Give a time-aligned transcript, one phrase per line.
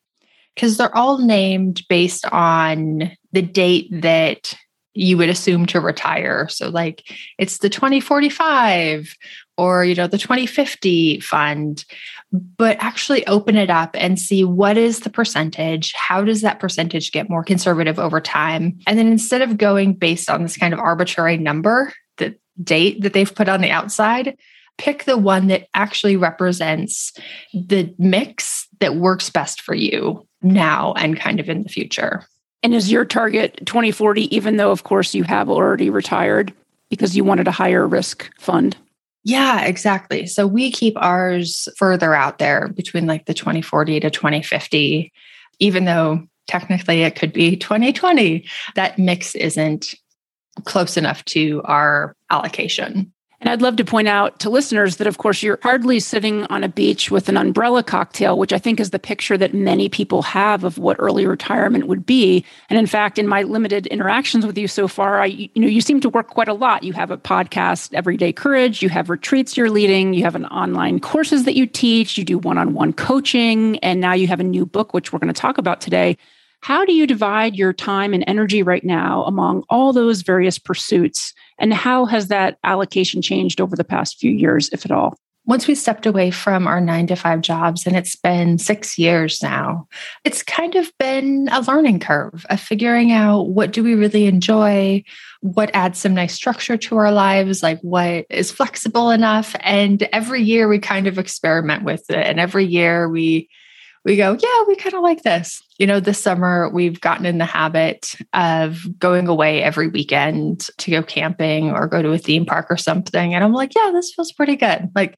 [0.56, 4.54] because they're all named based on the date that
[4.94, 6.48] you would assume to retire.
[6.50, 7.04] So like
[7.40, 9.16] it's the 2045
[9.58, 11.86] or you know the 2050 fund
[12.33, 17.12] but actually open it up and see what is the percentage how does that percentage
[17.12, 18.80] get more conservative over time?
[18.88, 23.13] And then instead of going based on this kind of arbitrary number the date that
[23.13, 24.38] they've put on the outside
[24.80, 27.13] pick the one that actually represents
[27.53, 32.25] the mix that works best for you now and kind of in the future.
[32.63, 36.53] And is your target 2040 even though of course you have already retired
[36.89, 38.75] because you wanted a higher risk fund
[39.24, 40.25] yeah, exactly.
[40.25, 45.14] So we keep ours further out there between like the 2040 to 2050,
[45.60, 48.46] even though technically it could be 2020.
[48.75, 49.94] That mix isn't
[50.66, 53.12] close enough to our allocation.
[53.44, 56.63] And I'd love to point out to listeners that, of course, you're hardly sitting on
[56.63, 60.22] a beach with an umbrella cocktail, which I think is the picture that many people
[60.22, 62.45] have of what early retirement would be.
[62.69, 65.81] And in fact, in my limited interactions with you so far, I, you know, you
[65.81, 66.84] seem to work quite a lot.
[66.84, 68.81] You have a podcast, Everyday Courage.
[68.81, 70.13] You have retreats you're leading.
[70.13, 72.18] You have an online courses that you teach.
[72.18, 75.42] You do one-on-one coaching, and now you have a new book, which we're going to
[75.42, 76.18] talk about today.
[76.63, 81.33] How do you divide your time and energy right now among all those various pursuits?
[81.60, 85.13] And how has that allocation changed over the past few years, if at all?
[85.45, 89.44] Once we stepped away from our nine to five jobs, and it's been six years
[89.44, 89.86] now,
[90.24, 95.04] it's kind of been a learning curve of figuring out what do we really enjoy,
[95.42, 99.54] what adds some nice structure to our lives, like what is flexible enough.
[99.59, 102.25] And every year we kind of experiment with it.
[102.25, 103.50] And every year we
[104.06, 105.62] we go, yeah, we kind of like this.
[105.78, 110.92] You know, this summer we've gotten in the habit of going away every weekend to
[110.92, 113.34] go camping or go to a theme park or something.
[113.34, 114.90] And I'm like, yeah, this feels pretty good.
[114.94, 115.18] Like,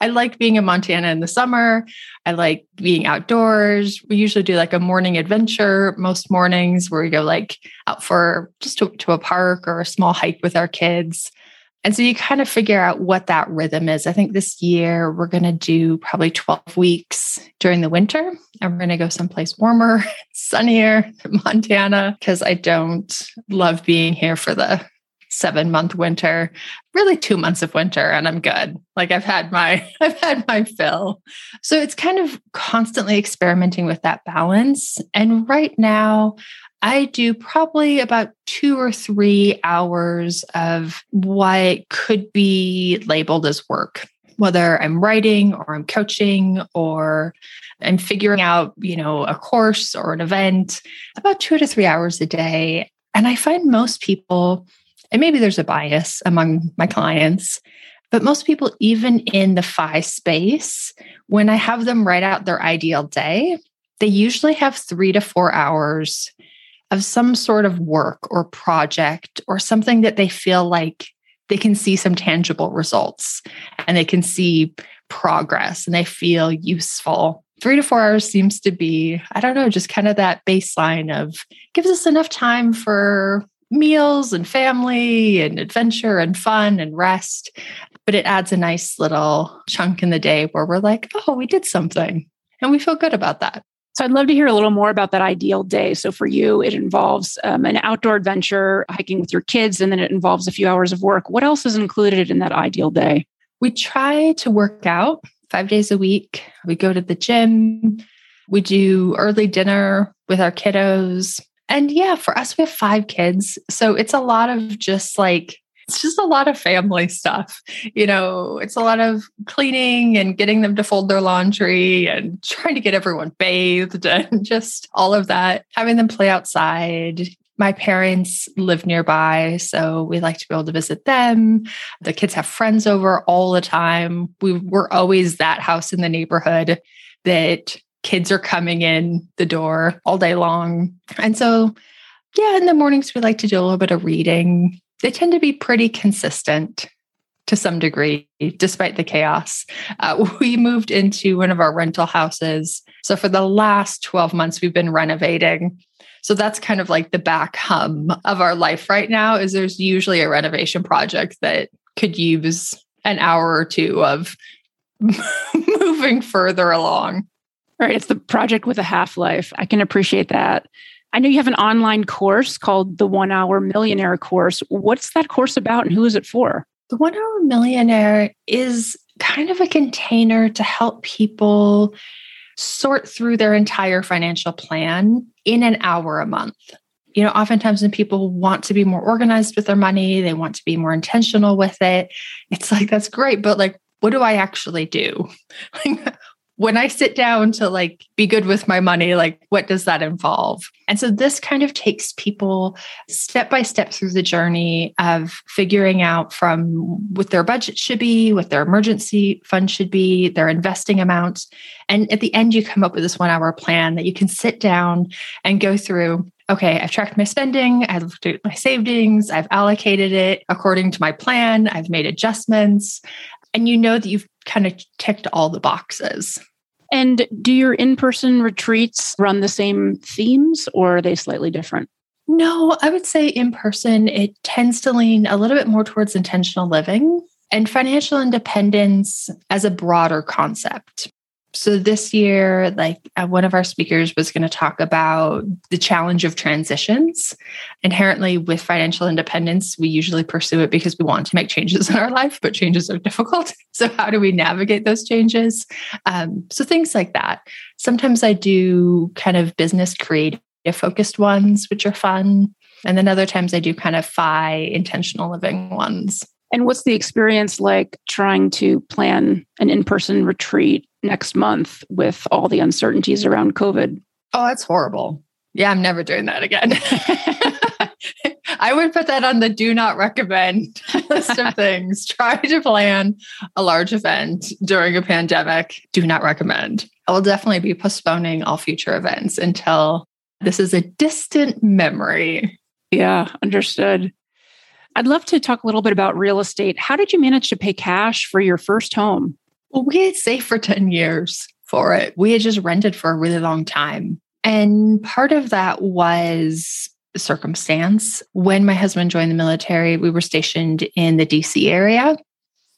[0.00, 1.86] I like being in Montana in the summer.
[2.26, 4.02] I like being outdoors.
[4.08, 8.50] We usually do like a morning adventure most mornings where we go like out for
[8.60, 11.30] just to, to a park or a small hike with our kids.
[11.84, 14.06] And so you kind of figure out what that rhythm is.
[14.06, 18.72] I think this year we're going to do probably 12 weeks during the winter and
[18.72, 20.02] we're going to go someplace warmer,
[20.32, 21.10] sunnier,
[21.44, 24.84] Montana, because I don't love being here for the
[25.34, 26.52] seven month winter,
[26.94, 28.76] really two months of winter, and I'm good.
[28.96, 31.22] Like I've had my, I've had my fill.
[31.62, 34.98] So it's kind of constantly experimenting with that balance.
[35.12, 36.36] And right now,
[36.84, 44.06] I do probably about two or three hours of what could be labeled as work,
[44.36, 47.34] whether I'm writing or I'm coaching or
[47.80, 50.82] I'm figuring out, you know, a course or an event,
[51.16, 52.90] about two to three hours a day.
[53.14, 54.66] And I find most people,
[55.10, 57.62] and maybe there's a bias among my clients,
[58.10, 60.92] but most people, even in the FI space,
[61.28, 63.56] when I have them write out their ideal day,
[64.00, 66.30] they usually have three to four hours
[66.90, 71.08] of some sort of work or project or something that they feel like
[71.48, 73.42] they can see some tangible results
[73.86, 74.74] and they can see
[75.08, 77.44] progress and they feel useful.
[77.60, 81.14] Three to four hours seems to be, I don't know, just kind of that baseline
[81.14, 81.36] of
[81.72, 87.56] gives us enough time for meals and family and adventure and fun and rest.
[88.06, 91.46] But it adds a nice little chunk in the day where we're like, oh, we
[91.46, 92.28] did something
[92.60, 93.64] and we feel good about that.
[93.94, 95.94] So I'd love to hear a little more about that ideal day.
[95.94, 100.00] So for you, it involves um, an outdoor adventure, hiking with your kids, and then
[100.00, 101.30] it involves a few hours of work.
[101.30, 103.24] What else is included in that ideal day?
[103.60, 106.42] We try to work out five days a week.
[106.66, 107.98] We go to the gym.
[108.48, 111.40] We do early dinner with our kiddos.
[111.68, 113.58] And yeah, for us, we have five kids.
[113.70, 117.62] So it's a lot of just like it's just a lot of family stuff.
[117.94, 122.42] You know, it's a lot of cleaning and getting them to fold their laundry and
[122.44, 127.28] trying to get everyone bathed and just all of that, having them play outside.
[127.56, 131.64] My parents live nearby, so we like to be able to visit them.
[132.00, 134.34] The kids have friends over all the time.
[134.40, 136.80] We were always that house in the neighborhood
[137.24, 140.94] that kids are coming in the door all day long.
[141.16, 141.74] And so,
[142.36, 145.32] yeah, in the mornings, we like to do a little bit of reading they tend
[145.32, 146.88] to be pretty consistent.
[147.46, 149.66] to some degree, despite the chaos.
[150.00, 152.80] Uh, we moved into one of our rental houses.
[153.02, 155.78] So for the last 12 months, we've been renovating.
[156.22, 159.78] So that's kind of like the back hum of our life right now is there's
[159.78, 162.72] usually a renovation project that could use
[163.04, 164.34] an hour or two of
[165.68, 167.28] moving further along.
[167.78, 167.94] Right.
[167.94, 169.52] It's the project with a half life.
[169.56, 170.66] I can appreciate that.
[171.14, 174.64] I know you have an online course called the One Hour Millionaire course.
[174.68, 176.66] What's that course about and who is it for?
[176.90, 181.94] The One Hour Millionaire is kind of a container to help people
[182.56, 186.56] sort through their entire financial plan in an hour a month.
[187.14, 190.56] You know, oftentimes when people want to be more organized with their money, they want
[190.56, 192.12] to be more intentional with it.
[192.50, 195.30] It's like, that's great, but like, what do I actually do?
[196.56, 200.02] when I sit down to like be good with my money, like what does that
[200.02, 200.62] involve?
[200.86, 202.76] And so this kind of takes people
[203.08, 206.74] step by step through the journey of figuring out from
[207.12, 211.48] what their budget should be, what their emergency fund should be, their investing amounts.
[211.88, 214.28] And at the end, you come up with this one hour plan that you can
[214.28, 215.08] sit down
[215.42, 216.30] and go through.
[216.50, 221.00] Okay, I've tracked my spending, I've looked at my savings, I've allocated it according to
[221.00, 223.00] my plan, I've made adjustments,
[223.54, 226.38] and you know that you've kind of ticked all the boxes.
[226.92, 231.88] And do your in person retreats run the same themes or are they slightly different?
[232.26, 236.14] No, I would say in person, it tends to lean a little bit more towards
[236.14, 237.20] intentional living
[237.50, 241.12] and financial independence as a broader concept
[241.54, 245.78] so this year like uh, one of our speakers was going to talk about the
[245.78, 247.34] challenge of transitions.
[247.82, 251.96] Inherently with financial independence we usually pursue it because we want to make changes in
[251.96, 253.52] our life but changes are difficult.
[253.74, 255.66] So how do we navigate those changes?
[256.06, 257.40] Um, so things like that.
[257.76, 260.40] Sometimes i do kind of business creative
[260.72, 262.54] focused ones which are fun.
[262.84, 266.24] And then other times i do kind of fi intentional living ones.
[266.52, 272.26] And what's the experience like trying to plan an in person retreat next month with
[272.30, 274.00] all the uncertainties around COVID?
[274.32, 275.22] Oh, that's horrible.
[275.52, 276.72] Yeah, I'm never doing that again.
[278.60, 280.80] I would put that on the do not recommend
[281.10, 282.06] list of things.
[282.08, 283.16] Try to plan
[283.56, 285.86] a large event during a pandemic.
[285.92, 286.88] Do not recommend.
[287.06, 290.06] I will definitely be postponing all future events until
[290.40, 292.58] this is a distant memory.
[292.90, 294.12] Yeah, understood.
[294.96, 296.78] I'd love to talk a little bit about real estate.
[296.78, 299.36] How did you manage to pay cash for your first home?
[299.74, 302.14] Well, we had saved for 10 years for it.
[302.16, 304.20] We had just rented for a really long time.
[304.44, 308.22] And part of that was circumstance.
[308.34, 312.16] When my husband joined the military, we were stationed in the DC area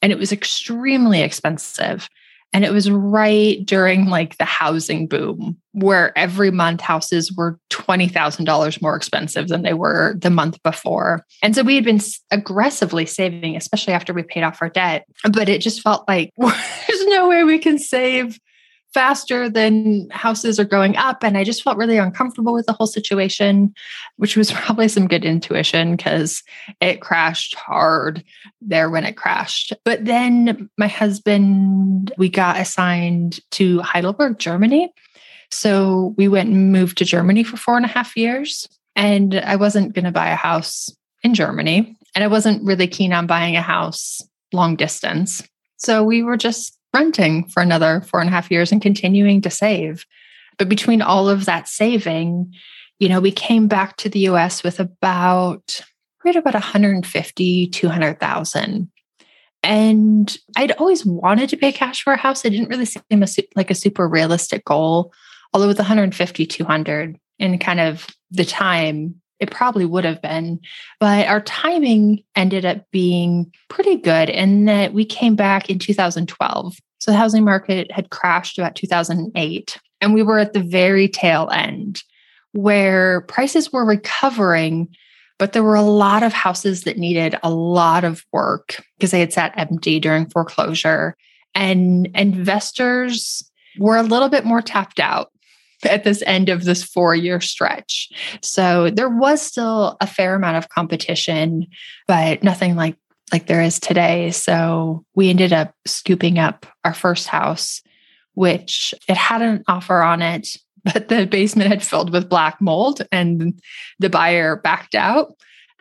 [0.01, 2.09] and it was extremely expensive.
[2.53, 8.81] And it was right during like the housing boom where every month houses were $20,000
[8.81, 11.23] more expensive than they were the month before.
[11.43, 11.99] And so we had been
[12.31, 15.05] aggressively saving, especially after we paid off our debt.
[15.31, 18.39] But it just felt like there's no way we can save
[18.93, 21.23] faster than houses are going up.
[21.23, 23.73] And I just felt really uncomfortable with the whole situation,
[24.15, 26.43] which was probably some good intuition because
[26.81, 28.23] it crashed hard
[28.61, 29.73] there when it crashed.
[29.83, 34.91] But then my husband, we got assigned to Heidelberg, Germany.
[35.51, 38.67] So we went and moved to Germany for four and a half years.
[38.95, 40.89] And I wasn't going to buy a house
[41.23, 41.95] in Germany.
[42.15, 44.21] And I wasn't really keen on buying a house
[44.53, 45.43] long distance.
[45.77, 49.49] So we were just renting for another four and a half years and continuing to
[49.49, 50.05] save.
[50.57, 52.53] But between all of that saving,
[52.99, 55.81] you know, we came back to the US with about,
[56.25, 58.91] right about 150, 200,000.
[59.63, 62.45] And I'd always wanted to pay cash for a house.
[62.45, 65.13] It didn't really seem a, like a super realistic goal.
[65.53, 70.59] Although with 150, 200 and kind of the time it probably would have been.
[70.99, 76.77] But our timing ended up being pretty good in that we came back in 2012.
[76.99, 79.77] So the housing market had crashed about 2008.
[80.01, 82.03] And we were at the very tail end
[82.53, 84.87] where prices were recovering,
[85.37, 89.19] but there were a lot of houses that needed a lot of work because they
[89.19, 91.15] had sat empty during foreclosure.
[91.53, 95.31] And investors were a little bit more tapped out
[95.83, 98.09] at this end of this four year stretch.
[98.41, 101.67] So there was still a fair amount of competition,
[102.07, 102.95] but nothing like
[103.31, 104.31] like there is today.
[104.31, 107.81] So we ended up scooping up our first house,
[108.35, 110.49] which it had an offer on it,
[110.83, 113.59] but the basement had filled with black mold and
[113.99, 115.33] the buyer backed out.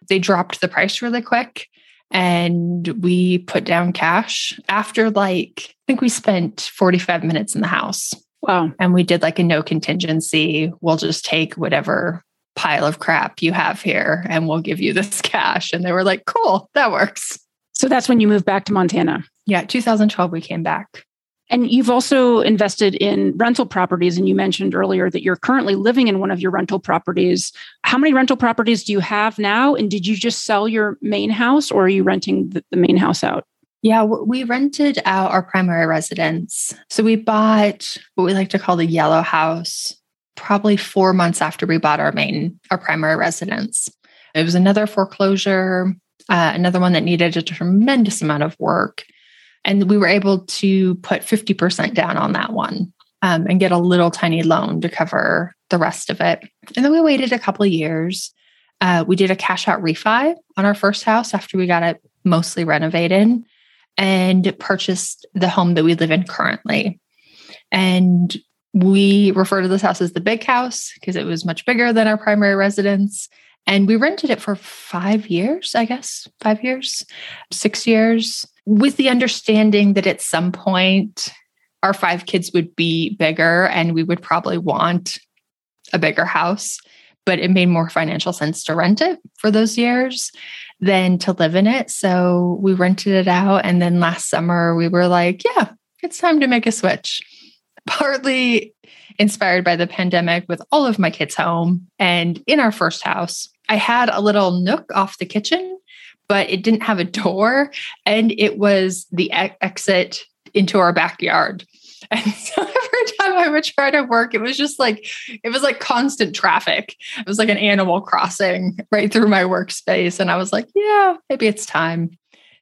[0.09, 1.69] They dropped the price really quick
[2.11, 7.67] and we put down cash after like I think we spent 45 minutes in the
[7.67, 8.13] house
[8.47, 8.73] Wow.
[8.79, 10.73] And we did like a no contingency.
[10.81, 12.23] We'll just take whatever
[12.55, 15.73] pile of crap you have here and we'll give you this cash.
[15.73, 17.39] And they were like, cool, that works.
[17.73, 19.25] So that's when you moved back to Montana.
[19.47, 21.05] Yeah, 2012 we came back.
[21.49, 24.19] And you've also invested in rental properties.
[24.19, 27.53] And you mentioned earlier that you're currently living in one of your rental properties.
[27.83, 29.75] How many rental properties do you have now?
[29.75, 32.97] And did you just sell your main house or are you renting the, the main
[32.97, 33.45] house out?
[33.87, 36.75] Yeah, we rented out our primary residence.
[36.91, 39.95] So we bought what we like to call the yellow house
[40.35, 43.89] probably four months after we bought our main, our primary residence.
[44.35, 45.95] It was another foreclosure,
[46.29, 49.05] uh, another one that needed a tremendous amount of work.
[49.65, 53.79] And we were able to put 50% down on that one um, and get a
[53.79, 56.41] little tiny loan to cover the rest of it.
[56.75, 58.35] And then we waited a couple of years.
[58.81, 62.03] Uh, we did a cash out refi on our first house after we got it
[62.25, 63.45] mostly renovated
[63.97, 67.01] and purchased the home that we live in currently.
[67.73, 68.37] And
[68.75, 72.07] we refer to this house as the big house because it was much bigger than
[72.07, 73.29] our primary residence.
[73.67, 77.05] And we rented it for five years, I guess, five years,
[77.51, 81.31] six years with the understanding that at some point
[81.83, 85.19] our five kids would be bigger and we would probably want
[85.93, 86.79] a bigger house,
[87.25, 90.33] but it made more financial sense to rent it for those years
[90.81, 91.91] than to live in it.
[91.91, 93.65] So we rented it out.
[93.65, 95.71] And then last summer we were like, yeah,
[96.03, 97.23] it's time to make a switch.
[97.87, 98.75] Partly
[99.19, 103.49] inspired by the pandemic with all of my kids home and in our first house.
[103.69, 105.77] I had a little nook off the kitchen
[106.29, 107.71] but it didn't have a door
[108.05, 110.23] and it was the e- exit
[110.55, 111.65] into our backyard.
[112.09, 112.65] And so
[113.37, 115.07] time I would try to work, it was just like,
[115.43, 116.97] it was like constant traffic.
[117.19, 120.21] It was like an animal crossing right through my workspace.
[120.21, 122.11] And I was like, yeah, maybe it's time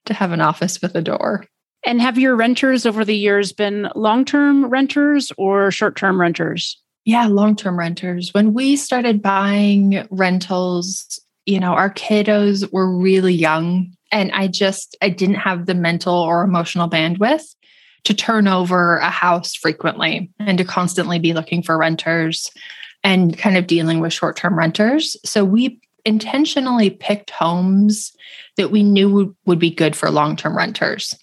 [0.07, 1.47] to have an office with a door.
[1.87, 6.81] And have your renters over the years been long term renters or short term renters?
[7.05, 8.33] Yeah, long term renters.
[8.33, 14.97] When we started buying rentals you know, our kiddos were really young and I just
[15.03, 17.55] I didn't have the mental or emotional bandwidth
[18.05, 22.51] to turn over a house frequently and to constantly be looking for renters
[23.03, 25.17] and kind of dealing with short-term renters.
[25.25, 28.13] So we intentionally picked homes
[28.57, 31.15] that we knew would, be good for long-term renters.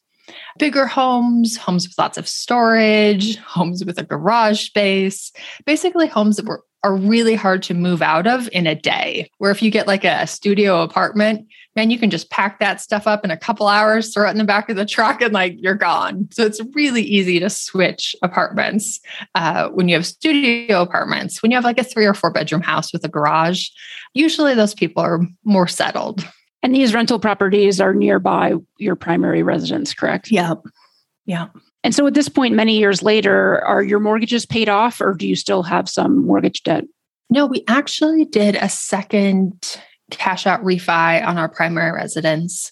[0.58, 5.32] Bigger homes, homes with lots of storage, homes with a garage space,
[5.66, 9.30] basically homes that were are really hard to move out of in a day.
[9.38, 13.08] Where if you get like a studio apartment, man, you can just pack that stuff
[13.08, 15.56] up in a couple hours, throw it in the back of the truck, and like
[15.58, 16.28] you're gone.
[16.32, 19.00] So it's really easy to switch apartments
[19.36, 21.42] uh, when you have studio apartments.
[21.42, 23.70] When you have like a three or four bedroom house with a garage,
[24.14, 26.28] usually those people are more settled.
[26.64, 30.30] And these rental properties are nearby your primary residence, correct?
[30.30, 30.56] Yeah.
[31.26, 31.48] Yeah.
[31.84, 35.28] And so at this point, many years later, are your mortgages paid off or do
[35.28, 36.84] you still have some mortgage debt?
[37.32, 39.82] No, we actually did a second
[40.18, 42.72] cash out refi on our primary residence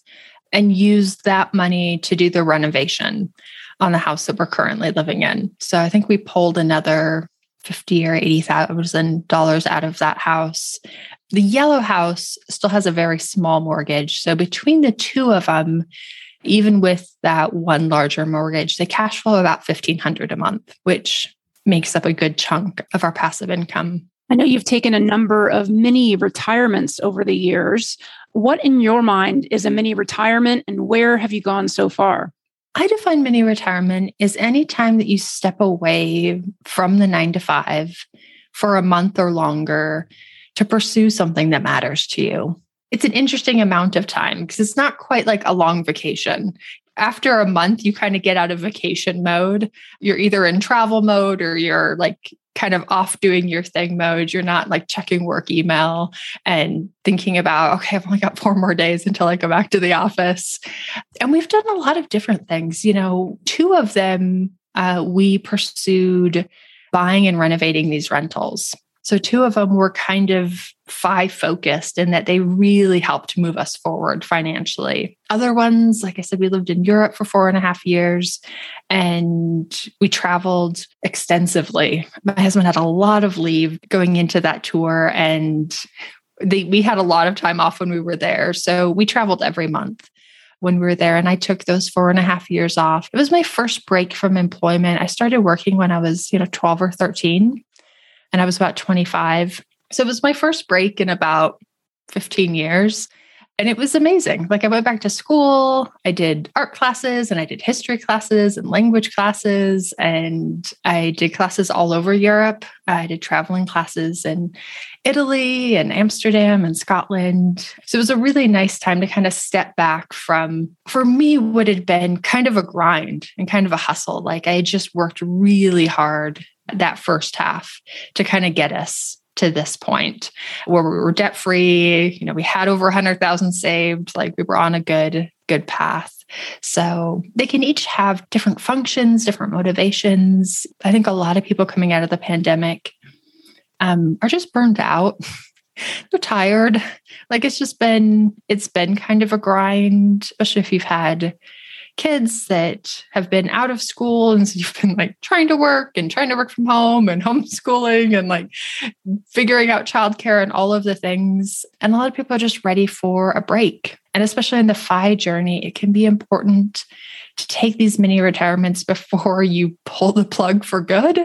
[0.51, 3.33] and use that money to do the renovation
[3.79, 5.51] on the house that we're currently living in.
[5.59, 7.29] So I think we pulled another
[7.63, 10.79] 50 or 80,000 dollars out of that house.
[11.31, 14.21] The yellow house still has a very small mortgage.
[14.21, 15.85] So between the two of them,
[16.43, 21.33] even with that one larger mortgage, they cash flow about 1500 a month, which
[21.65, 24.08] makes up a good chunk of our passive income.
[24.29, 27.97] I know you've taken a number of mini retirements over the years.
[28.33, 32.31] What in your mind is a mini retirement and where have you gone so far?
[32.75, 37.39] I define mini retirement as any time that you step away from the nine to
[37.39, 38.05] five
[38.51, 40.07] for a month or longer
[40.55, 42.61] to pursue something that matters to you
[42.91, 46.57] it's an interesting amount of time because it's not quite like a long vacation.
[46.99, 49.71] After a month, you kind of get out of vacation mode.
[49.99, 54.33] You're either in travel mode or you're like kind of off doing your thing mode.
[54.33, 56.13] You're not like checking work email
[56.45, 59.79] and thinking about, okay, I've only got four more days until I go back to
[59.79, 60.59] the office.
[61.21, 62.83] And we've done a lot of different things.
[62.83, 66.47] You know, two of them uh, we pursued
[66.91, 68.75] buying and renovating these rentals.
[69.01, 73.57] So, two of them were kind of FI focused in that they really helped move
[73.57, 75.17] us forward financially.
[75.29, 78.39] Other ones, like I said, we lived in Europe for four and a half years
[78.89, 82.07] and we traveled extensively.
[82.23, 85.73] My husband had a lot of leave going into that tour and
[86.41, 88.53] they, we had a lot of time off when we were there.
[88.53, 90.09] So, we traveled every month
[90.59, 91.15] when we were there.
[91.15, 93.09] And I took those four and a half years off.
[93.13, 95.01] It was my first break from employment.
[95.01, 97.63] I started working when I was, you know, 12 or 13
[98.31, 99.63] and I was about 25.
[99.91, 101.59] So it was my first break in about
[102.11, 103.07] 15 years.
[103.59, 104.47] and it was amazing.
[104.49, 108.55] Like I went back to school, I did art classes and I did history classes
[108.55, 112.63] and language classes and I did classes all over Europe.
[112.87, 114.53] I did traveling classes in
[115.03, 117.73] Italy and Amsterdam and Scotland.
[117.85, 121.37] So it was a really nice time to kind of step back from for me
[121.37, 124.21] what had been kind of a grind and kind of a hustle.
[124.21, 126.45] Like I just worked really hard
[126.77, 127.79] that first half
[128.15, 130.31] to kind of get us to this point
[130.65, 132.17] where we were debt free.
[132.19, 136.13] You know, we had over 100,000 saved, like we were on a good, good path.
[136.61, 140.67] So they can each have different functions, different motivations.
[140.83, 142.91] I think a lot of people coming out of the pandemic
[143.79, 145.17] um, are just burned out.
[146.11, 146.83] They're tired.
[147.29, 151.37] Like it's just been, it's been kind of a grind, especially if you've had
[151.99, 155.97] kids that have been out of school and so you've been like trying to work
[155.97, 158.49] and trying to work from home and homeschooling and like
[159.27, 161.65] figuring out childcare and all of the things.
[161.81, 163.97] And a lot of people are just ready for a break.
[164.13, 166.85] And especially in the FI journey it can be important
[167.35, 171.19] to take these mini retirements before you pull the plug for good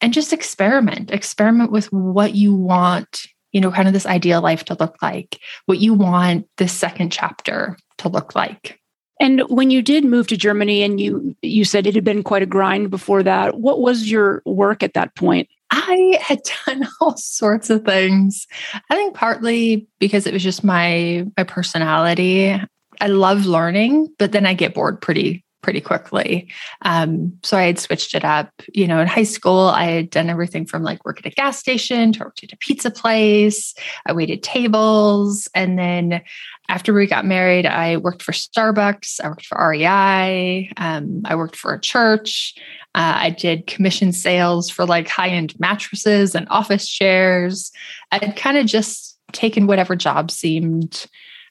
[0.00, 1.10] and just experiment.
[1.10, 5.40] Experiment with what you want you know kind of this ideal life to look like
[5.66, 8.79] what you want this second chapter to look like
[9.20, 12.42] and when you did move to Germany and you you said it had been quite
[12.42, 15.48] a grind before that, what was your work at that point?
[15.70, 18.46] I had done all sorts of things.
[18.88, 22.58] I think partly because it was just my my personality.
[23.02, 26.48] I love learning, but then I get bored pretty pretty quickly.
[26.82, 28.50] Um, so I had switched it up.
[28.72, 31.58] You know, in high school, I had done everything from like work at a gas
[31.58, 33.74] station to work at a pizza place.
[34.06, 35.48] I waited tables.
[35.54, 36.22] And then
[36.70, 41.56] after we got married, I worked for Starbucks, I worked for REI, um, I worked
[41.56, 42.54] for a church.
[42.94, 47.72] Uh, I did commission sales for like high end mattresses and office chairs.
[48.12, 51.06] I'd kind of just taken whatever job seemed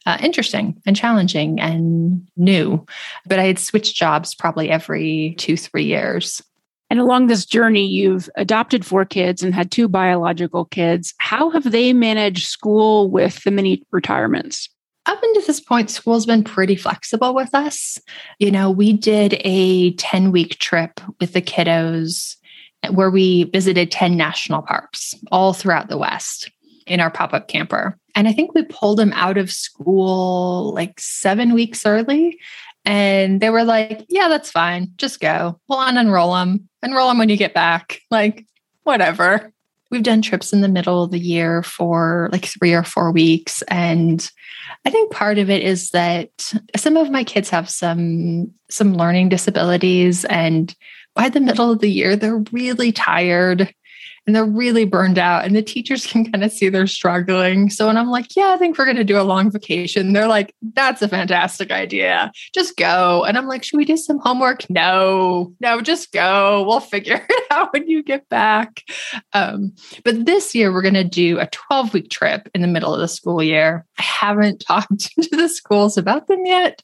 [0.06, 2.86] uh, interesting and challenging and new.
[3.26, 6.42] But I had switched jobs probably every two, three years.
[6.90, 11.14] And along this journey, you've adopted four kids and had two biological kids.
[11.20, 14.70] How have they managed school with the mini retirements?
[15.10, 17.98] Up until this point, school's been pretty flexible with us.
[18.38, 22.36] You know, we did a 10 week trip with the kiddos
[22.92, 26.52] where we visited 10 national parks all throughout the West
[26.86, 27.98] in our pop up camper.
[28.16, 32.40] And I think we pulled them out of school like seven weeks early.
[32.86, 34.94] And they were like, yeah, that's fine.
[34.98, 35.60] Just go.
[35.68, 36.70] We'll unenroll them.
[36.84, 38.02] Enroll them when you get back.
[38.12, 38.46] Like,
[38.84, 39.52] whatever.
[39.92, 43.64] We've done trips in the middle of the year for like three or four weeks.
[43.64, 44.30] And
[44.86, 46.30] I think part of it is that
[46.76, 50.76] some of my kids have some some learning disabilities and
[51.16, 53.74] by the middle of the year they're really tired
[54.30, 57.68] and they're really burned out and the teachers can kind of see they're struggling.
[57.72, 60.28] So when i'm like yeah i think we're going to do a long vacation they're
[60.28, 62.32] like that's a fantastic idea.
[62.54, 63.24] Just go.
[63.24, 64.70] And i'm like should we do some homework?
[64.70, 65.52] No.
[65.60, 66.64] No just go.
[66.68, 68.84] We'll figure it out when you get back.
[69.34, 72.94] Um, but this year we're going to do a 12 week trip in the middle
[72.94, 73.84] of the school year.
[73.98, 76.84] I haven't talked to the schools about them yet.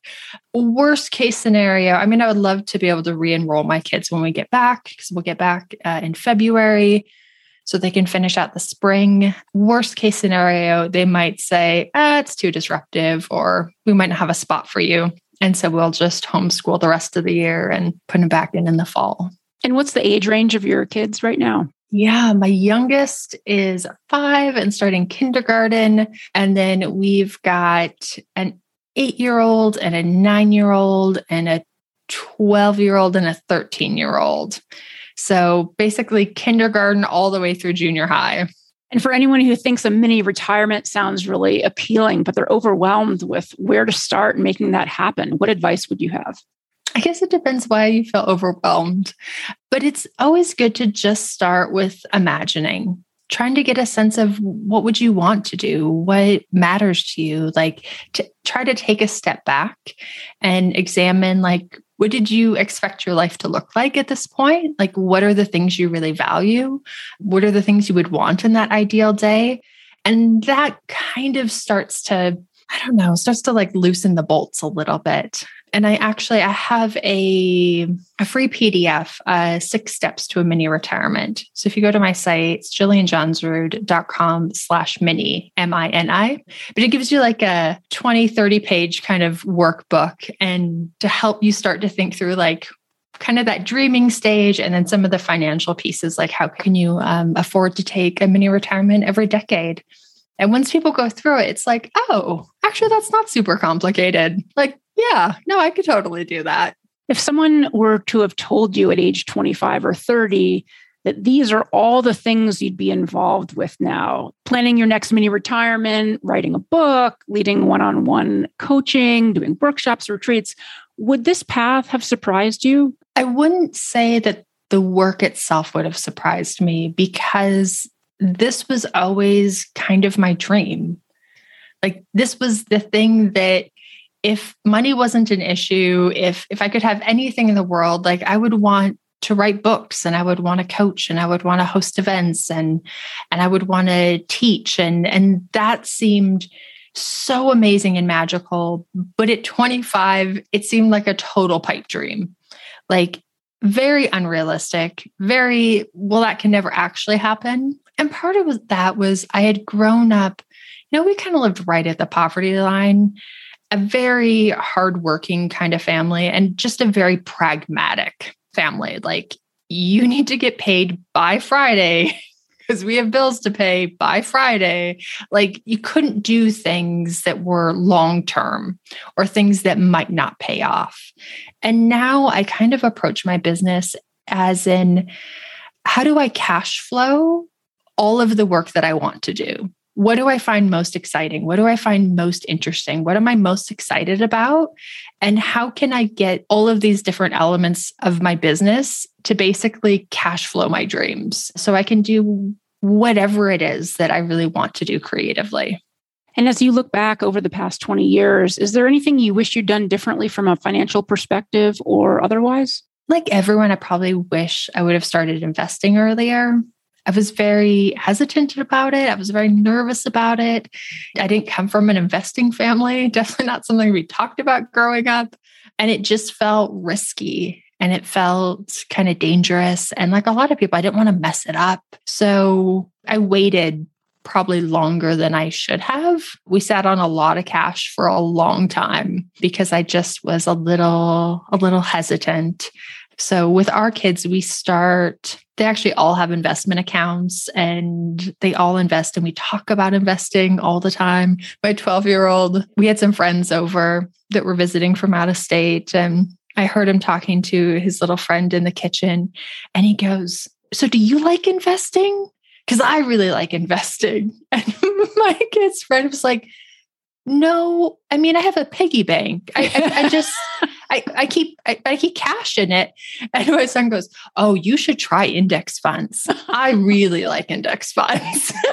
[0.55, 4.09] Worst case scenario i mean i would love to be able to re-enroll my kids
[4.09, 7.05] when we get back because we'll get back uh, in february
[7.65, 9.33] so they can finish out the spring.
[9.53, 14.29] Worst case scenario, they might say, ah, it's too disruptive, or we might not have
[14.29, 15.11] a spot for you.
[15.41, 18.67] And so we'll just homeschool the rest of the year and put them back in
[18.67, 19.31] in the fall.
[19.63, 21.67] And what's the age range of your kids right now?
[21.91, 26.07] Yeah, my youngest is five and starting kindergarten.
[26.33, 28.59] And then we've got an
[28.95, 31.63] eight year old and a nine year old and a
[32.09, 34.61] 12 year old and a 13 year old.
[35.15, 38.47] So basically, kindergarten all the way through junior high.
[38.91, 43.51] And for anyone who thinks a mini retirement sounds really appealing, but they're overwhelmed with
[43.57, 46.39] where to start making that happen, what advice would you have?
[46.95, 49.13] I guess it depends why you feel overwhelmed,
[49.69, 54.37] but it's always good to just start with imagining trying to get a sense of
[54.39, 59.01] what would you want to do what matters to you like to try to take
[59.01, 59.77] a step back
[60.41, 64.77] and examine like what did you expect your life to look like at this point?
[64.77, 66.81] Like what are the things you really value?
[67.19, 69.61] What are the things you would want in that ideal day?
[70.03, 72.37] And that kind of starts to
[72.69, 75.43] I don't know, starts to like loosen the bolts a little bit.
[75.75, 77.85] And I actually I have a
[78.17, 81.43] a free PDF, uh, six steps to a mini retirement.
[81.51, 86.43] So if you go to my site, it's jillianjohnsrud.com slash mini, M-I-N-I.
[86.73, 91.43] But it gives you like a 20, 30 page kind of workbook and to help
[91.43, 92.69] you start to think through like
[93.19, 96.75] kind of that dreaming stage and then some of the financial pieces like how can
[96.75, 99.83] you um, afford to take a mini retirement every decade
[100.37, 104.43] and once people go through it, it's like, oh, actually, that's not super complicated.
[104.55, 106.75] Like, yeah, no, I could totally do that.
[107.07, 110.65] If someone were to have told you at age 25 or 30
[111.03, 115.29] that these are all the things you'd be involved with now planning your next mini
[115.29, 120.55] retirement, writing a book, leading one on one coaching, doing workshops, retreats
[120.97, 122.95] would this path have surprised you?
[123.15, 129.69] I wouldn't say that the work itself would have surprised me because this was always
[129.75, 131.01] kind of my dream.
[131.83, 133.67] Like this was the thing that
[134.25, 138.23] if money wasn't an issue, if if I could have anything in the world, like
[138.23, 141.43] I would want to write books and I would want to coach and I would
[141.43, 142.81] want to host events and
[143.29, 144.79] and I would want to teach.
[144.79, 146.47] And and that seemed
[146.95, 148.87] so amazing and magical.
[149.15, 152.35] But at 25 it seemed like a total pipe dream.
[152.89, 153.21] Like
[153.61, 157.79] very unrealistic very well that can never actually happen.
[157.99, 160.41] And part of that was I had grown up,
[160.89, 163.15] you know, we kind of lived right at the poverty line,
[163.71, 168.99] a very hardworking kind of family, and just a very pragmatic family.
[169.03, 169.35] Like,
[169.69, 172.19] you need to get paid by Friday
[172.59, 175.03] because we have bills to pay by Friday.
[175.31, 178.79] Like, you couldn't do things that were long term
[179.17, 181.11] or things that might not pay off.
[181.61, 183.95] And now I kind of approach my business
[184.27, 185.09] as in,
[185.85, 187.45] how do I cash flow
[187.97, 189.69] all of the work that I want to do.
[189.95, 191.45] What do I find most exciting?
[191.45, 193.03] What do I find most interesting?
[193.03, 194.69] What am I most excited about?
[195.21, 200.07] And how can I get all of these different elements of my business to basically
[200.11, 204.75] cash flow my dreams so I can do whatever it is that I really want
[204.75, 205.81] to do creatively?
[206.37, 209.55] And as you look back over the past 20 years, is there anything you wish
[209.55, 212.83] you'd done differently from a financial perspective or otherwise?
[213.07, 216.59] Like everyone, I probably wish I would have started investing earlier.
[217.05, 219.09] I was very hesitant about it.
[219.09, 220.69] I was very nervous about it.
[221.19, 225.35] I didn't come from an investing family, definitely not something we talked about growing up.
[225.77, 229.91] And it just felt risky and it felt kind of dangerous.
[229.93, 231.83] And like a lot of people, I didn't want to mess it up.
[232.05, 233.85] So I waited
[234.23, 236.23] probably longer than I should have.
[236.47, 240.47] We sat on a lot of cash for a long time because I just was
[240.47, 242.71] a little a little hesitant
[243.17, 248.77] so with our kids, we start, they actually all have investment accounts and they all
[248.77, 251.37] invest and we talk about investing all the time.
[251.63, 255.37] My 12 year old, we had some friends over that were visiting from out of
[255.37, 259.31] state and I heard him talking to his little friend in the kitchen
[259.73, 262.27] and he goes, So do you like investing?
[262.65, 264.33] Because I really like investing.
[264.51, 264.73] And
[265.17, 266.47] my kid's friend was like,
[267.25, 269.51] no, I mean, I have a piggy bank.
[269.55, 270.33] I, I, I just,
[270.89, 272.93] I, I keep, I, I, keep cash in it.
[273.33, 276.27] And my son goes, "Oh, you should try index funds.
[276.47, 278.53] I really like index funds."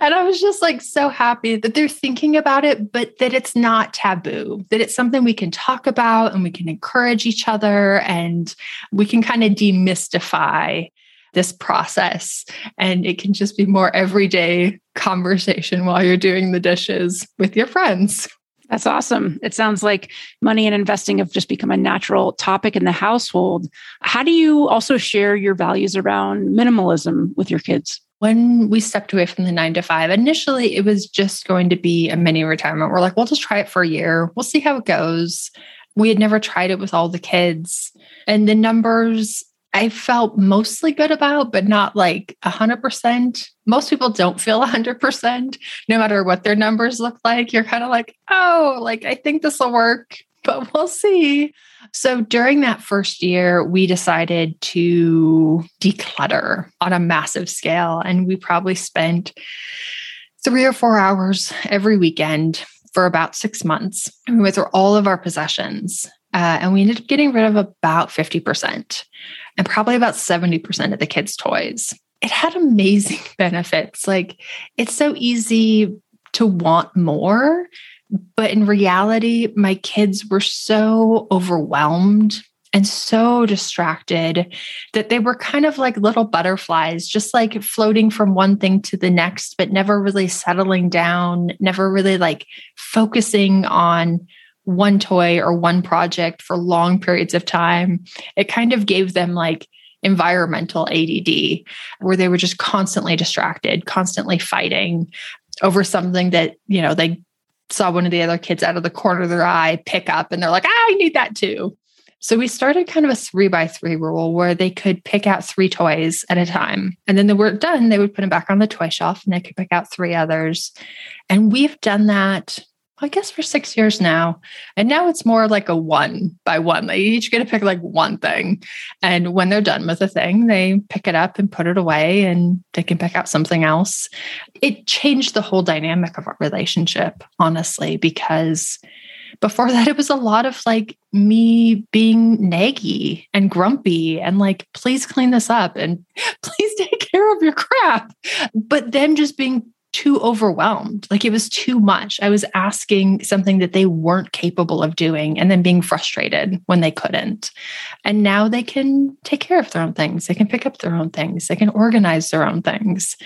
[0.00, 3.56] and I was just like so happy that they're thinking about it, but that it's
[3.56, 8.00] not taboo, that it's something we can talk about and we can encourage each other
[8.00, 8.54] and
[8.90, 10.88] we can kind of demystify
[11.32, 12.44] this process.
[12.76, 17.66] And it can just be more everyday conversation while you're doing the dishes with your
[17.66, 18.28] friends.
[18.72, 19.38] That's awesome.
[19.42, 23.68] It sounds like money and investing have just become a natural topic in the household.
[24.00, 28.00] How do you also share your values around minimalism with your kids?
[28.20, 31.76] When we stepped away from the nine to five, initially it was just going to
[31.76, 32.90] be a mini retirement.
[32.90, 34.30] We're like, we'll just try it for a year.
[34.34, 35.50] We'll see how it goes.
[35.94, 37.92] We had never tried it with all the kids.
[38.26, 43.48] And the numbers I felt mostly good about, but not like 100%.
[43.66, 45.58] Most people don't feel 100%,
[45.88, 47.52] no matter what their numbers look like.
[47.52, 51.54] You're kind of like, oh, like, I think this will work, but we'll see.
[51.92, 58.02] So during that first year, we decided to declutter on a massive scale.
[58.04, 59.32] And we probably spent
[60.44, 64.10] three or four hours every weekend for about six months.
[64.28, 67.56] we went through all of our possessions uh, and we ended up getting rid of
[67.56, 69.04] about 50%
[69.56, 71.94] and probably about 70% of the kids' toys.
[72.20, 74.06] It had amazing benefits.
[74.06, 74.40] Like
[74.76, 75.96] it's so easy
[76.34, 77.68] to want more,
[78.36, 82.42] but in reality, my kids were so overwhelmed
[82.74, 84.54] and so distracted
[84.94, 88.96] that they were kind of like little butterflies, just like floating from one thing to
[88.96, 94.26] the next, but never really settling down, never really like focusing on
[94.64, 98.04] one toy or one project for long periods of time,
[98.36, 99.68] it kind of gave them like
[100.02, 101.60] environmental ADD,
[102.00, 105.12] where they were just constantly distracted, constantly fighting
[105.62, 107.20] over something that, you know, they
[107.70, 110.32] saw one of the other kids out of the corner of their eye pick up
[110.32, 111.76] and they're like, ah, I need that too.
[112.18, 115.44] So we started kind of a three by three rule where they could pick out
[115.44, 116.96] three toys at a time.
[117.08, 119.32] And then the work done, they would put them back on the toy shelf and
[119.32, 120.70] they could pick out three others.
[121.28, 122.60] And we've done that
[123.02, 124.40] I guess for six years now.
[124.76, 126.86] And now it's more like a one by one.
[126.86, 128.62] They each get to pick like one thing.
[129.02, 132.24] And when they're done with a thing, they pick it up and put it away
[132.24, 134.08] and they can pick out something else.
[134.60, 138.78] It changed the whole dynamic of our relationship, honestly, because
[139.40, 144.68] before that, it was a lot of like me being naggy and grumpy and like,
[144.72, 146.04] please clean this up and
[146.42, 148.14] please take care of your crap.
[148.54, 151.06] But them just being too overwhelmed.
[151.10, 152.18] Like it was too much.
[152.22, 156.80] I was asking something that they weren't capable of doing and then being frustrated when
[156.80, 157.50] they couldn't.
[158.04, 160.26] And now they can take care of their own things.
[160.26, 161.48] They can pick up their own things.
[161.48, 163.16] They can organize their own things.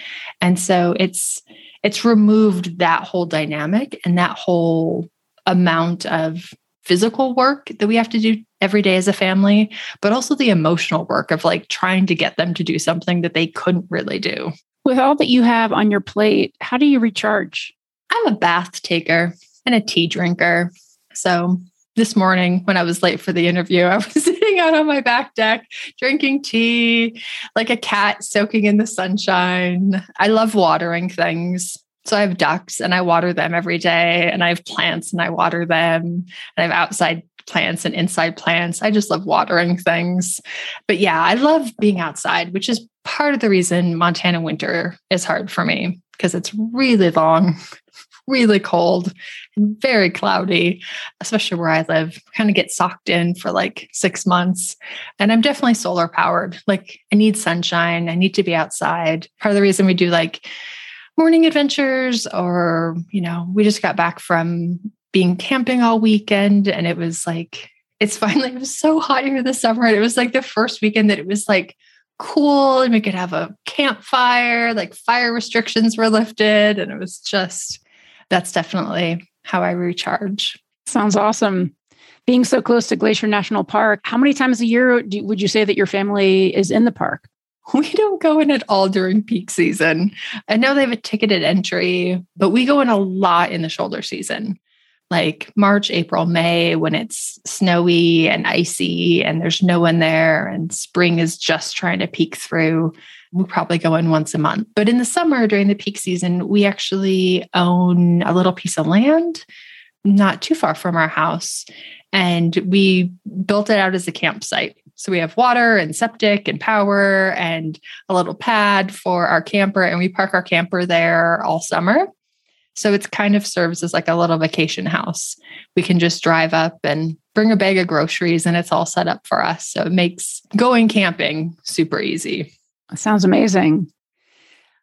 [0.40, 1.40] And so it's
[1.82, 5.08] it's removed that whole dynamic and that whole
[5.46, 6.52] amount of
[6.84, 10.50] physical work that we have to do every day as a family, but also the
[10.50, 14.18] emotional work of like trying to get them to do something that they couldn't really
[14.18, 14.52] do.
[14.86, 17.74] With all that you have on your plate, how do you recharge?
[18.12, 19.34] I'm a bath taker
[19.66, 20.70] and a tea drinker.
[21.12, 21.60] So
[21.96, 25.00] this morning when I was late for the interview, I was sitting out on my
[25.00, 25.66] back deck
[25.98, 27.20] drinking tea
[27.56, 30.04] like a cat soaking in the sunshine.
[30.20, 31.76] I love watering things.
[32.04, 35.20] So I have ducks and I water them every day, and I have plants and
[35.20, 38.82] I water them, and I have outside plants and inside plants.
[38.82, 40.40] I just love watering things.
[40.86, 45.24] But yeah, I love being outside, which is part of the reason Montana winter is
[45.24, 47.56] hard for me because it's really long,
[48.26, 49.12] really cold,
[49.56, 50.82] and very cloudy,
[51.20, 52.18] especially where I live.
[52.36, 54.76] Kind of get socked in for like six months.
[55.18, 56.58] And I'm definitely solar powered.
[56.66, 59.28] Like I need sunshine, I need to be outside.
[59.40, 60.46] Part of the reason we do like
[61.18, 64.78] morning adventures or you know we just got back from
[65.16, 69.42] being camping all weekend and it was like it's finally it was so hot here
[69.42, 71.74] this summer and it was like the first weekend that it was like
[72.18, 77.18] cool and we could have a campfire like fire restrictions were lifted and it was
[77.20, 77.80] just
[78.28, 80.62] that's definitely how i recharge.
[80.84, 81.74] Sounds awesome.
[82.26, 85.48] Being so close to glacier national park how many times a year do, would you
[85.48, 87.26] say that your family is in the park?
[87.72, 90.12] We don't go in at all during peak season.
[90.46, 93.70] I know they have a ticketed entry, but we go in a lot in the
[93.70, 94.60] shoulder season
[95.10, 100.72] like March, April, May when it's snowy and icy and there's no one there and
[100.72, 102.92] spring is just trying to peek through.
[103.32, 104.68] We probably go in once a month.
[104.74, 108.86] But in the summer during the peak season, we actually own a little piece of
[108.86, 109.44] land
[110.04, 111.66] not too far from our house.
[112.12, 113.12] And we
[113.44, 114.76] built it out as a campsite.
[114.94, 119.82] So we have water and septic and power and a little pad for our camper.
[119.82, 122.06] And we park our camper there all summer.
[122.76, 125.36] So it's kind of serves as like a little vacation house.
[125.74, 129.08] We can just drive up and bring a bag of groceries and it's all set
[129.08, 129.66] up for us.
[129.66, 132.52] So it makes going camping super easy.
[132.90, 133.90] That sounds amazing.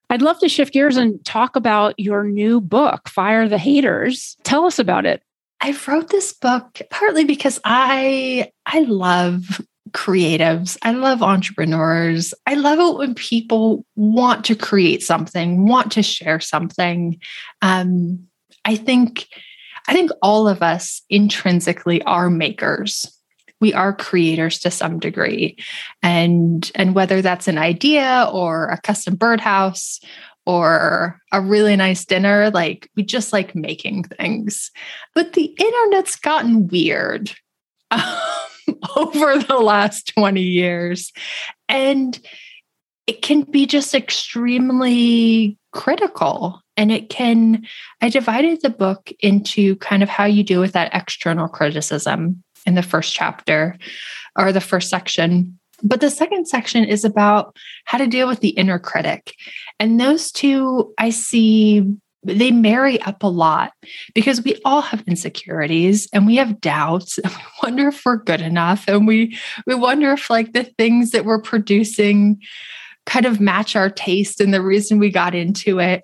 [0.10, 4.38] I'd love to shift gears and talk about your new book, Fire the Haters.
[4.44, 5.24] Tell us about it.
[5.62, 9.62] I wrote this book partly because I I love
[9.94, 10.78] creatives.
[10.82, 12.34] I love entrepreneurs.
[12.46, 17.20] I love it when people want to create something, want to share something.
[17.62, 18.28] Um,
[18.66, 19.28] I think
[19.88, 23.06] I think all of us intrinsically are makers.
[23.60, 25.58] We are creators to some degree.
[26.02, 30.00] And and whether that's an idea or a custom birdhouse
[30.46, 34.72] or a really nice dinner, like we just like making things.
[35.16, 37.34] But the internet's gotten weird.
[38.96, 41.12] over the last 20 years.
[41.70, 42.20] And
[43.08, 46.62] it can be just extremely critical.
[46.78, 47.66] And it can,
[48.02, 52.76] I divided the book into kind of how you deal with that external criticism in
[52.76, 53.78] the first chapter
[54.38, 55.60] or the first section.
[55.84, 59.36] But the second section is about how to deal with the inner critic.
[59.80, 63.74] And those two I see they marry up a lot
[64.14, 68.42] because we all have insecurities and we have doubts and we wonder if we're good
[68.42, 72.40] enough and we we wonder if like the things that we're producing
[73.06, 76.04] kind of match our taste and the reason we got into it.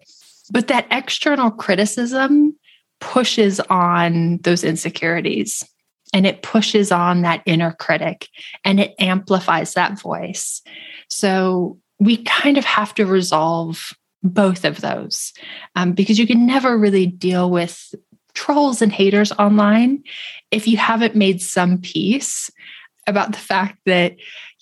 [0.51, 2.55] But that external criticism
[2.99, 5.63] pushes on those insecurities
[6.13, 8.27] and it pushes on that inner critic
[8.65, 10.62] and it amplifies that voice.
[11.10, 15.34] So we kind of have to resolve both of those
[15.75, 17.93] um, because you can never really deal with
[18.33, 20.04] trolls and haters online
[20.52, 22.50] if you haven't made some peace
[23.08, 24.15] about the fact that,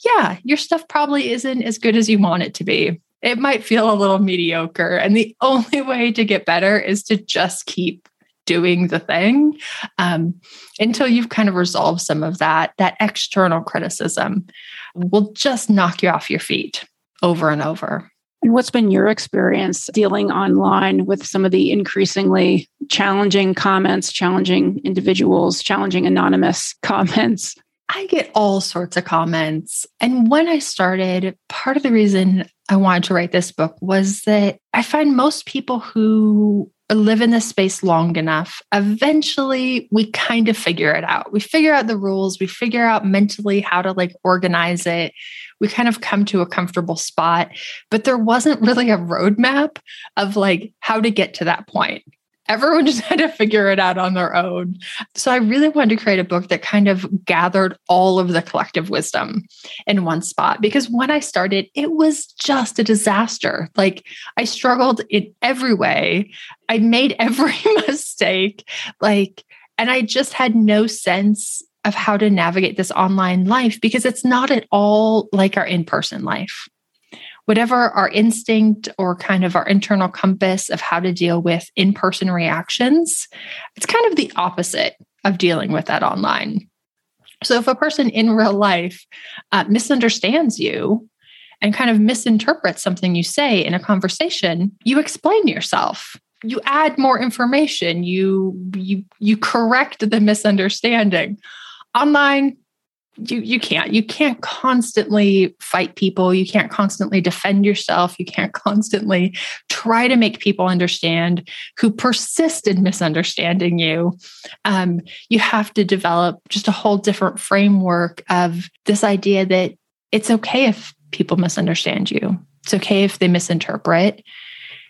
[0.06, 3.02] yeah, your stuff probably isn't as good as you want it to be.
[3.22, 4.96] It might feel a little mediocre.
[4.96, 8.08] And the only way to get better is to just keep
[8.46, 9.60] doing the thing
[9.98, 10.34] um,
[10.80, 14.48] until you've kind of resolved some of that that external criticism
[14.96, 16.86] will just knock you off your feet
[17.22, 18.10] over and over
[18.42, 24.80] and what's been your experience dealing online with some of the increasingly challenging comments challenging
[24.84, 27.56] individuals challenging anonymous comments
[27.90, 29.86] I get all sorts of comments.
[30.02, 34.24] And when I started, part of the reason I wanted to write this book was
[34.24, 40.48] that I find most people who live in this space long enough, eventually we kind
[40.48, 41.32] of figure it out.
[41.34, 45.14] We figure out the rules, we figure out mentally how to like organize it.
[45.60, 47.50] We kind of come to a comfortable spot,
[47.90, 49.78] but there wasn't really a roadmap
[50.16, 52.04] of like how to get to that point
[52.48, 54.78] everyone just had to figure it out on their own.
[55.16, 58.42] So I really wanted to create a book that kind of gathered all of the
[58.42, 59.44] collective wisdom
[59.86, 63.70] in one spot because when I started, it was just a disaster.
[63.76, 64.06] Like
[64.38, 66.32] I struggled in every way.
[66.70, 67.56] I made every
[67.88, 68.68] mistake.
[69.02, 69.44] Like,
[69.78, 74.26] and I just had no sense of how to navigate this online life because it's
[74.26, 76.68] not at all like our in person life
[77.48, 81.94] whatever our instinct or kind of our internal compass of how to deal with in
[81.94, 83.28] person reactions,
[83.76, 86.70] it's kind of the opposite of dealing with that online.
[87.44, 89.06] So if a person in real life
[89.52, 91.08] uh, misunderstands you,
[91.62, 96.16] and kind of misinterprets something you say in a conversation, you explain yourself.
[96.44, 98.04] You add more information.
[98.04, 101.40] You you you correct the misunderstanding.
[101.96, 102.56] Online,
[103.18, 106.34] you you can't you can't constantly fight people.
[106.34, 108.18] You can't constantly defend yourself.
[108.20, 109.36] You can't constantly
[109.70, 111.50] try to make people understand
[111.80, 114.18] who persist in misunderstanding you.
[114.66, 119.74] Um, you have to develop just a whole different framework of this idea that
[120.12, 122.40] it's okay if people misunderstand you.
[122.64, 124.24] It's okay if they misinterpret.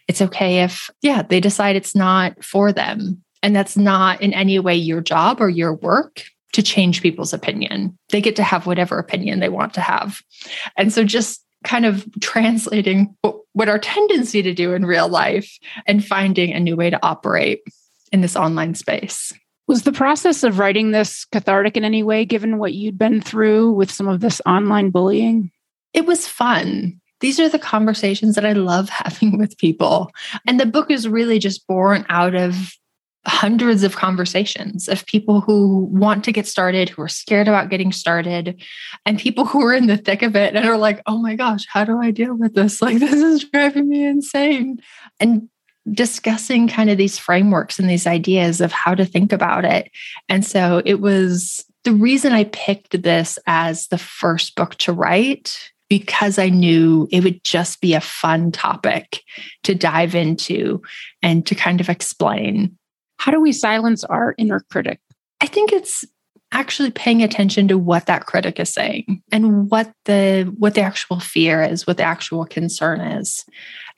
[0.08, 3.24] It's okay if yeah they decide it's not for them.
[3.44, 6.24] And that's not in any way your job or your work
[6.54, 7.98] to change people's opinion.
[8.10, 10.22] They get to have whatever opinion they want to have.
[10.76, 13.16] And so just kind of translating
[13.54, 17.62] what our tendency to do in real life and finding a new way to operate
[18.12, 19.34] in this online space.
[19.68, 23.74] Was the process of writing this cathartic in any way, given what you'd been through
[23.74, 25.52] with some of this online bullying?
[25.94, 27.02] It was fun.
[27.20, 30.12] These are the conversations that I love having with people.
[30.46, 32.74] And the book is really just born out of
[33.26, 37.92] hundreds of conversations of people who want to get started, who are scared about getting
[37.92, 38.62] started,
[39.06, 41.66] and people who are in the thick of it and are like, oh my gosh,
[41.68, 42.82] how do I deal with this?
[42.88, 44.80] Like, this is driving me insane.
[45.20, 45.50] And
[45.92, 49.90] discussing kind of these frameworks and these ideas of how to think about it.
[50.30, 55.72] And so it was the reason I picked this as the first book to write
[55.90, 59.22] because I knew it would just be a fun topic
[59.64, 60.82] to dive into
[61.22, 62.77] and to kind of explain
[63.18, 65.00] how do we silence our inner critic?
[65.42, 66.06] I think it's
[66.52, 71.20] actually paying attention to what that critic is saying and what the what the actual
[71.20, 73.46] fear is, what the actual concern is.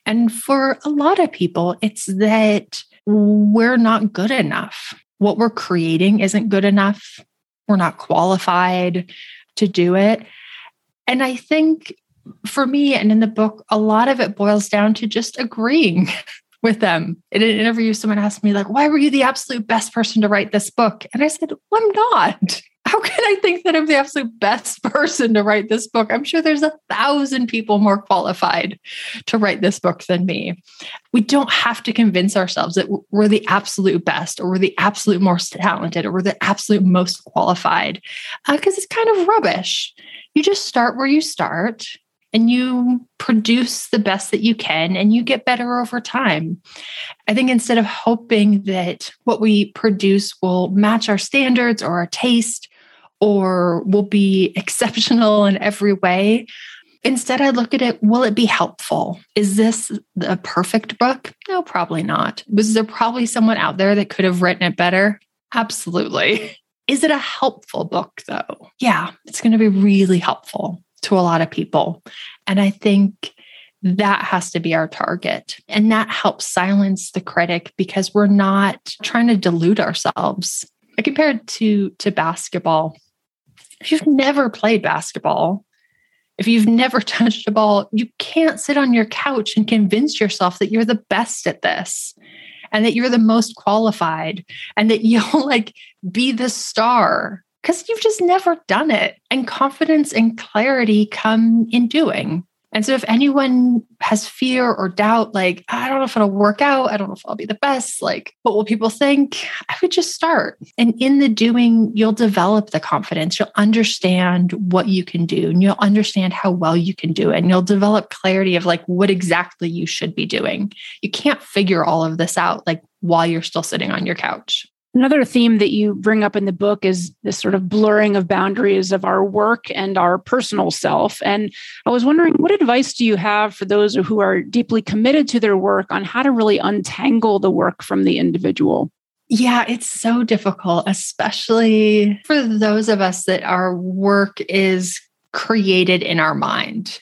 [0.06, 4.94] And for a lot of people, it's that we're not good enough.
[5.20, 7.20] What we're creating isn't good enough.
[7.68, 9.12] We're not qualified
[9.58, 10.26] to do it.
[11.06, 11.94] And I think
[12.46, 16.08] for me and in the book, a lot of it boils down to just agreeing
[16.62, 17.22] with them.
[17.32, 20.28] In an interview, someone asked me, like, why were you the absolute best person to
[20.28, 21.06] write this book?
[21.14, 22.62] And I said, well, I'm not.
[22.86, 26.12] How can I think that I'm the absolute best person to write this book?
[26.12, 28.80] I'm sure there's a thousand people more qualified
[29.28, 30.60] to write this book than me.
[31.14, 35.22] We don't have to convince ourselves that we're the absolute best or we're the absolute
[35.22, 38.02] most talented or we're the absolute most qualified
[38.50, 39.94] because uh, it's kind of rubbish.
[40.34, 41.86] You just start where you start
[42.34, 46.62] and you produce the best that you can and you get better over time.
[47.28, 52.08] I think instead of hoping that what we produce will match our standards or our
[52.08, 52.70] taste
[53.20, 56.48] or will be exceptional in every way,
[57.04, 59.20] instead I look at it will it be helpful?
[59.36, 61.34] Is this a perfect book?
[61.48, 62.44] No, probably not.
[62.48, 65.20] Was there probably someone out there that could have written it better?
[65.54, 66.56] Absolutely.
[66.88, 68.72] Is it a helpful book though?
[68.80, 72.04] Yeah, it's going to be really helpful to a lot of people.
[72.48, 73.34] And I think
[73.82, 75.58] that has to be our target.
[75.68, 80.70] And that helps silence the critic because we're not trying to delude ourselves.
[80.98, 82.98] I compare it to, to basketball.
[83.80, 85.64] If you've never played basketball,
[86.38, 90.60] if you've never touched a ball, you can't sit on your couch and convince yourself
[90.60, 92.16] that you're the best at this
[92.72, 94.44] and that you're the most qualified
[94.76, 95.74] and that you'll like
[96.12, 99.20] be the star because you've just never done it.
[99.30, 102.44] And confidence and clarity come in doing.
[102.72, 106.64] And so if anyone has fear or doubt, like, I don't know if it'll work
[106.64, 109.46] out, I don't know if I'll be the best, like, what will people think?
[109.70, 110.58] I would just start.
[110.80, 113.40] And in the doing, you'll develop the confidence.
[113.40, 117.38] You'll understand what you can do and you'll understand how well you can do it.
[117.38, 120.72] And you'll develop clarity of like what exactly you should be doing.
[121.04, 124.66] You can't figure all of this out like while you're still sitting on your couch.
[124.96, 128.28] Another theme that you bring up in the book is this sort of blurring of
[128.28, 131.22] boundaries of our work and our personal self.
[131.24, 131.54] And
[131.86, 135.40] I was wondering, what advice do you have for those who are deeply committed to
[135.40, 138.92] their work on how to really untangle the work from the individual?
[139.28, 145.00] Yeah, it's so difficult, especially for those of us that our work is
[145.34, 147.00] created in our mind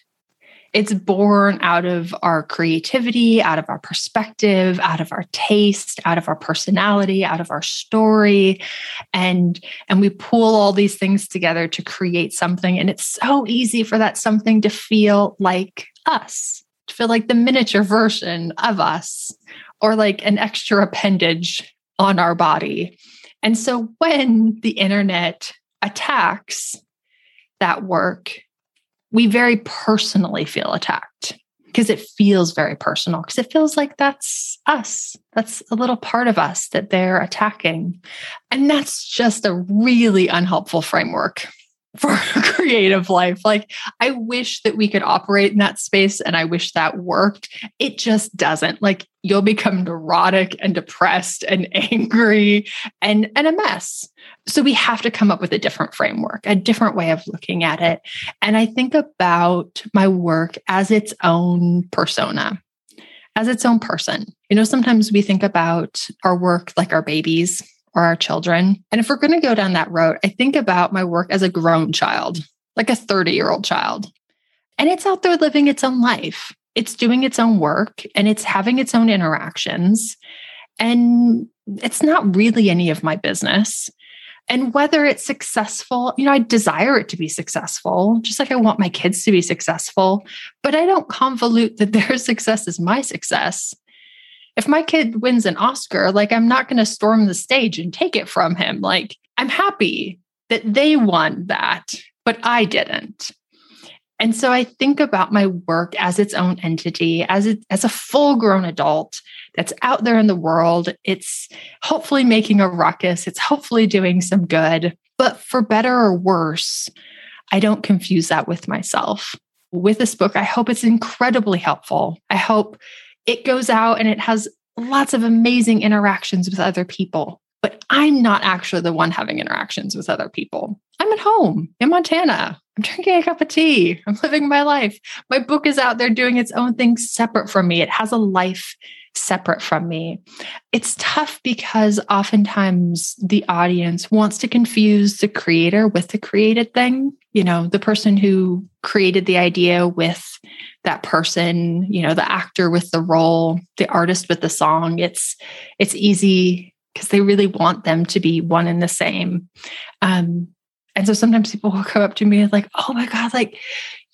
[0.77, 6.19] it's born out of our creativity, out of our perspective, out of our taste, out
[6.19, 8.61] of our personality, out of our story.
[9.11, 9.59] And,
[9.89, 12.77] and we pull all these things together to create something.
[12.77, 17.33] And it's so easy for that something to feel like us, to feel like the
[17.33, 19.35] miniature version of us,
[19.81, 22.99] or like an extra appendage on our body.
[23.41, 26.75] And so when the internet attacks
[27.59, 28.41] that work,
[29.11, 34.57] we very personally feel attacked because it feels very personal because it feels like that's
[34.65, 35.15] us.
[35.33, 38.01] That's a little part of us that they're attacking.
[38.49, 41.47] And that's just a really unhelpful framework
[41.95, 42.15] for
[42.53, 43.41] creative life.
[43.45, 47.49] Like, I wish that we could operate in that space and I wish that worked.
[47.79, 48.81] It just doesn't.
[48.81, 52.67] Like, you'll become neurotic and depressed and angry
[53.01, 54.07] and, and a mess.
[54.47, 57.63] So, we have to come up with a different framework, a different way of looking
[57.63, 58.01] at it.
[58.41, 62.61] And I think about my work as its own persona
[63.35, 64.25] as its own person.
[64.49, 67.61] You know, sometimes we think about our work like our babies
[67.97, 68.83] or our children.
[68.91, 71.41] And if we're going to go down that road, I think about my work as
[71.41, 72.37] a grown child,
[72.75, 74.05] like a 30 year old child.
[74.77, 76.55] And it's out there living its own life.
[76.75, 80.15] It's doing its own work and it's having its own interactions.
[80.77, 83.89] And it's not really any of my business.
[84.47, 88.55] And whether it's successful, you know, I desire it to be successful, just like I
[88.57, 90.23] want my kids to be successful,
[90.61, 93.73] but I don't convolute that their success is my success
[94.57, 97.93] if my kid wins an Oscar, like I'm not going to storm the stage and
[97.93, 98.81] take it from him.
[98.81, 101.93] Like I'm happy that they won that,
[102.25, 103.31] but I didn't.
[104.19, 107.89] And so I think about my work as its own entity, as it, as a
[107.89, 109.21] full-grown adult
[109.55, 110.95] that's out there in the world.
[111.03, 111.47] It's
[111.83, 113.27] hopefully making a ruckus.
[113.27, 114.97] It's hopefully doing some good.
[115.19, 116.89] But for better or worse,
[117.51, 119.35] I don't confuse that with myself.
[119.71, 122.17] With this book, I hope it's incredibly helpful.
[122.31, 122.79] I hope
[123.27, 124.47] it goes out and it has
[124.77, 127.41] lots of amazing interactions with other people.
[127.61, 130.79] But I'm not actually the one having interactions with other people.
[130.99, 132.59] I'm at home in Montana.
[132.77, 134.01] I'm drinking a cup of tea.
[134.07, 134.99] I'm living my life.
[135.29, 137.81] My book is out there doing its own thing separate from me.
[137.81, 138.75] It has a life
[139.17, 140.21] separate from me.
[140.71, 147.13] It's tough because oftentimes the audience wants to confuse the creator with the created thing.
[147.33, 150.39] You know, the person who created the idea with
[150.83, 154.99] that person, you know, the actor with the role, the artist with the song.
[154.99, 155.35] It's
[155.79, 159.49] it's easy because they really want them to be one and the same.
[160.01, 160.47] Um,
[160.95, 163.59] and so sometimes people will come up to me and like, oh my God, like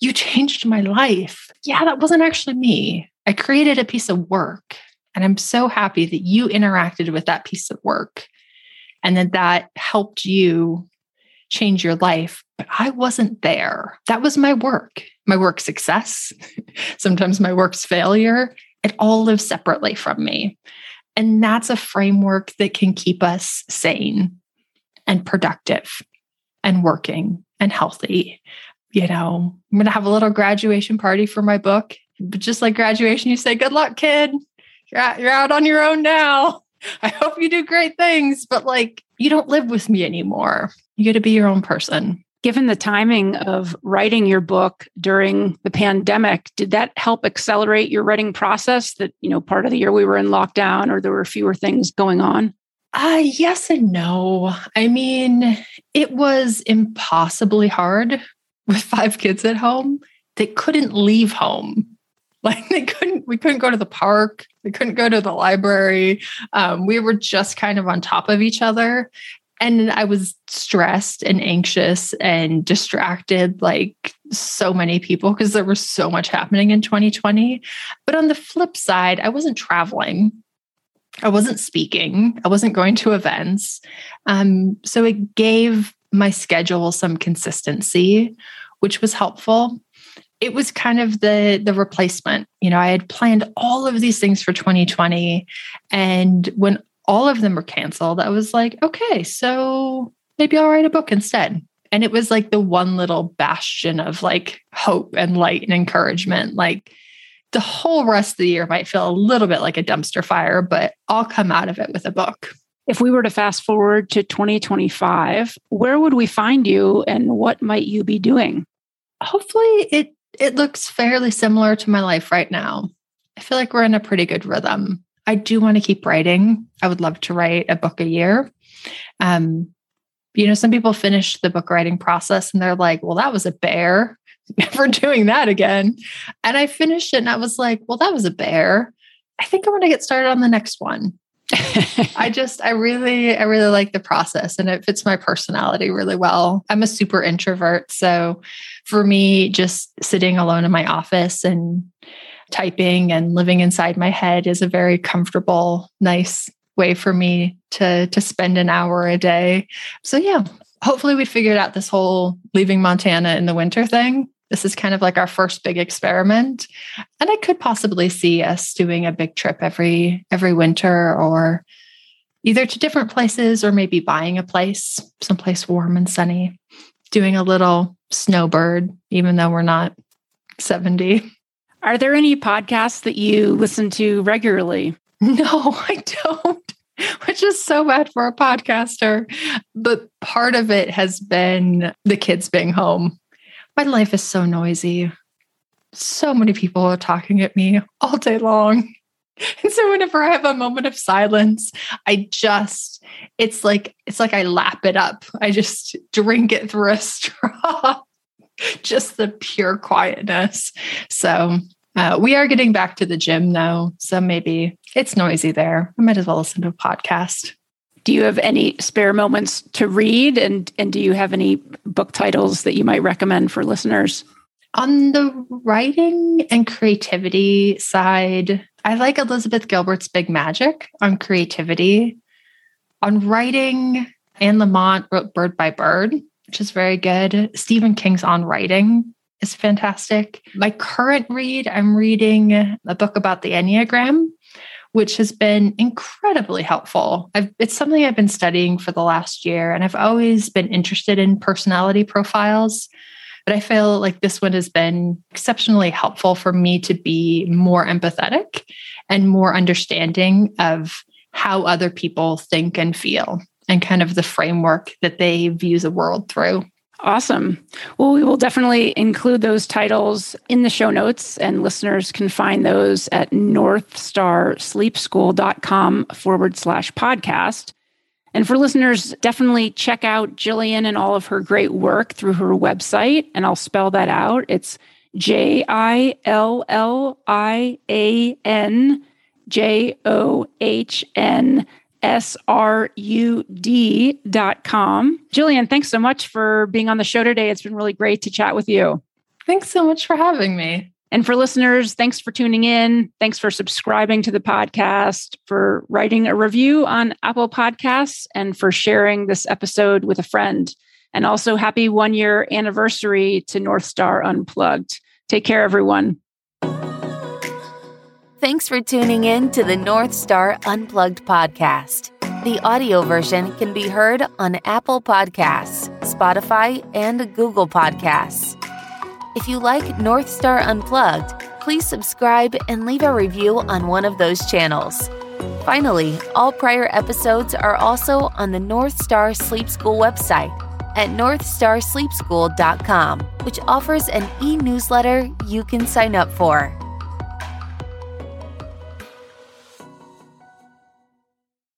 [0.00, 1.50] you changed my life.
[1.64, 3.10] Yeah, that wasn't actually me.
[3.26, 4.76] I created a piece of work
[5.14, 8.26] and I'm so happy that you interacted with that piece of work
[9.02, 10.88] and that that helped you
[11.50, 12.42] change your life.
[12.58, 13.98] But I wasn't there.
[14.08, 16.32] That was my work, my work success,
[16.98, 18.54] sometimes my work's failure.
[18.82, 20.58] It all lives separately from me.
[21.16, 24.40] And that's a framework that can keep us sane
[25.06, 26.02] and productive
[26.64, 28.42] and working and healthy.
[28.90, 31.96] You know, I'm going to have a little graduation party for my book.
[32.18, 34.32] But just like graduation, you say, Good luck, kid
[34.94, 36.62] you're out, you're out on your own now.
[37.02, 40.70] I hope you do great things, but like you don't live with me anymore.
[40.96, 42.24] You get to be your own person.
[42.42, 48.02] Given the timing of writing your book during the pandemic, did that help accelerate your
[48.02, 48.94] writing process?
[48.94, 51.54] That, you know, part of the year we were in lockdown or there were fewer
[51.54, 52.52] things going on?
[52.92, 54.54] Uh, yes and no.
[54.76, 55.56] I mean,
[55.94, 58.20] it was impossibly hard
[58.66, 60.00] with five kids at home.
[60.36, 61.93] They couldn't leave home.
[62.44, 64.46] Like they couldn't, we couldn't go to the park.
[64.64, 66.20] We couldn't go to the library.
[66.52, 69.10] Um, we were just kind of on top of each other.
[69.60, 75.80] And I was stressed and anxious and distracted, like so many people, because there was
[75.80, 77.62] so much happening in 2020.
[78.04, 80.30] But on the flip side, I wasn't traveling.
[81.22, 82.38] I wasn't speaking.
[82.44, 83.80] I wasn't going to events.
[84.26, 88.36] Um, so it gave my schedule some consistency,
[88.80, 89.80] which was helpful
[90.44, 92.46] it was kind of the the replacement.
[92.60, 95.46] You know, I had planned all of these things for 2020
[95.90, 100.84] and when all of them were canceled, I was like, okay, so maybe I'll write
[100.84, 101.62] a book instead.
[101.92, 106.54] And it was like the one little bastion of like hope and light and encouragement.
[106.54, 106.92] Like
[107.52, 110.60] the whole rest of the year might feel a little bit like a dumpster fire,
[110.60, 112.54] but I'll come out of it with a book.
[112.86, 117.62] If we were to fast forward to 2025, where would we find you and what
[117.62, 118.64] might you be doing?
[119.22, 122.90] Hopefully it it looks fairly similar to my life right now.
[123.36, 125.04] I feel like we're in a pretty good rhythm.
[125.26, 126.66] I do want to keep writing.
[126.82, 128.50] I would love to write a book a year.
[129.20, 129.74] Um,
[130.34, 133.46] you know, some people finish the book writing process and they're like, well, that was
[133.46, 134.18] a bear.
[134.58, 135.96] Never doing that again.
[136.42, 138.92] And I finished it and I was like, well, that was a bear.
[139.40, 141.18] I think I want to get started on the next one.
[142.16, 146.16] I just, I really, I really like the process and it fits my personality really
[146.16, 146.64] well.
[146.68, 147.90] I'm a super introvert.
[147.90, 148.42] So
[148.84, 151.84] for me, just sitting alone in my office and
[152.50, 158.06] typing and living inside my head is a very comfortable, nice way for me to
[158.08, 159.66] to spend an hour a day.
[160.02, 160.44] So yeah,
[160.82, 164.28] hopefully we figured out this whole leaving Montana in the winter thing.
[164.50, 166.68] This is kind of like our first big experiment.
[167.18, 171.64] And I could possibly see us doing a big trip every every winter or
[172.44, 176.58] either to different places or maybe buying a place, someplace warm and sunny,
[177.14, 179.94] doing a little snowbird, even though we're not
[180.58, 181.30] 70.
[181.84, 184.96] Are there any podcasts that you listen to regularly?
[185.20, 186.74] No, I don't,
[187.24, 189.24] which is so bad for a podcaster.
[189.74, 193.18] But part of it has been the kids being home.
[193.74, 195.10] My life is so noisy.
[195.94, 198.92] So many people are talking at me all day long.
[199.62, 201.72] And so whenever I have a moment of silence,
[202.06, 203.02] I just
[203.38, 205.24] it's like it's like I lap it up.
[205.40, 208.00] I just drink it through a straw.
[208.82, 210.72] just the pure quietness.
[211.10, 211.58] So
[211.96, 215.94] uh, we are getting back to the gym though, so maybe it's noisy there.
[215.98, 217.54] I might as well listen to a podcast.
[218.02, 221.56] Do you have any spare moments to read, and and do you have any
[221.86, 224.24] book titles that you might recommend for listeners?
[224.74, 232.18] On the writing and creativity side, I like Elizabeth Gilbert's Big Magic on creativity.
[233.00, 234.06] On writing,
[234.40, 236.14] Anne Lamott wrote Bird by Bird,
[236.46, 237.50] which is very good.
[237.54, 240.42] Stephen King's On Writing is fantastic.
[240.54, 244.26] My current read, I'm reading a book about the Enneagram,
[244.92, 247.30] which has been incredibly helpful.
[247.34, 251.18] I've, it's something I've been studying for the last year, and I've always been interested
[251.18, 252.88] in personality profiles.
[253.46, 257.86] But I feel like this one has been exceptionally helpful for me to be more
[257.86, 258.62] empathetic
[259.08, 264.92] and more understanding of how other people think and feel and kind of the framework
[265.02, 266.64] that they view the world through.
[267.00, 267.62] Awesome.
[267.98, 272.64] Well, we will definitely include those titles in the show notes, and listeners can find
[272.64, 277.74] those at northstarsleepschool.com forward slash podcast.
[278.34, 282.50] And for listeners, definitely check out Jillian and all of her great work through her
[282.50, 283.26] website.
[283.34, 284.44] And I'll spell that out.
[284.48, 284.76] It's
[285.16, 289.04] J I L L I A N
[289.48, 291.66] J O H N
[292.04, 292.96] srud.com.
[295.32, 297.48] Jillian, thanks so much for being on the show today.
[297.50, 299.02] It's been really great to chat with you.
[299.46, 300.93] Thanks so much for having me.
[301.14, 303.08] And for listeners, thanks for tuning in.
[303.20, 308.72] Thanks for subscribing to the podcast, for writing a review on Apple Podcasts, and for
[308.72, 310.74] sharing this episode with a friend.
[311.12, 315.00] And also, happy one year anniversary to North Star Unplugged.
[315.28, 316.16] Take care, everyone.
[318.40, 322.10] Thanks for tuning in to the North Star Unplugged podcast.
[322.42, 328.60] The audio version can be heard on Apple Podcasts, Spotify, and Google Podcasts.
[329.36, 334.16] If you like North Star Unplugged, please subscribe and leave a review on one of
[334.16, 335.10] those channels.
[335.64, 340.56] Finally, all prior episodes are also on the North Star Sleep School website
[340.96, 346.72] at northstarsleepschool.com, which offers an e newsletter you can sign up for.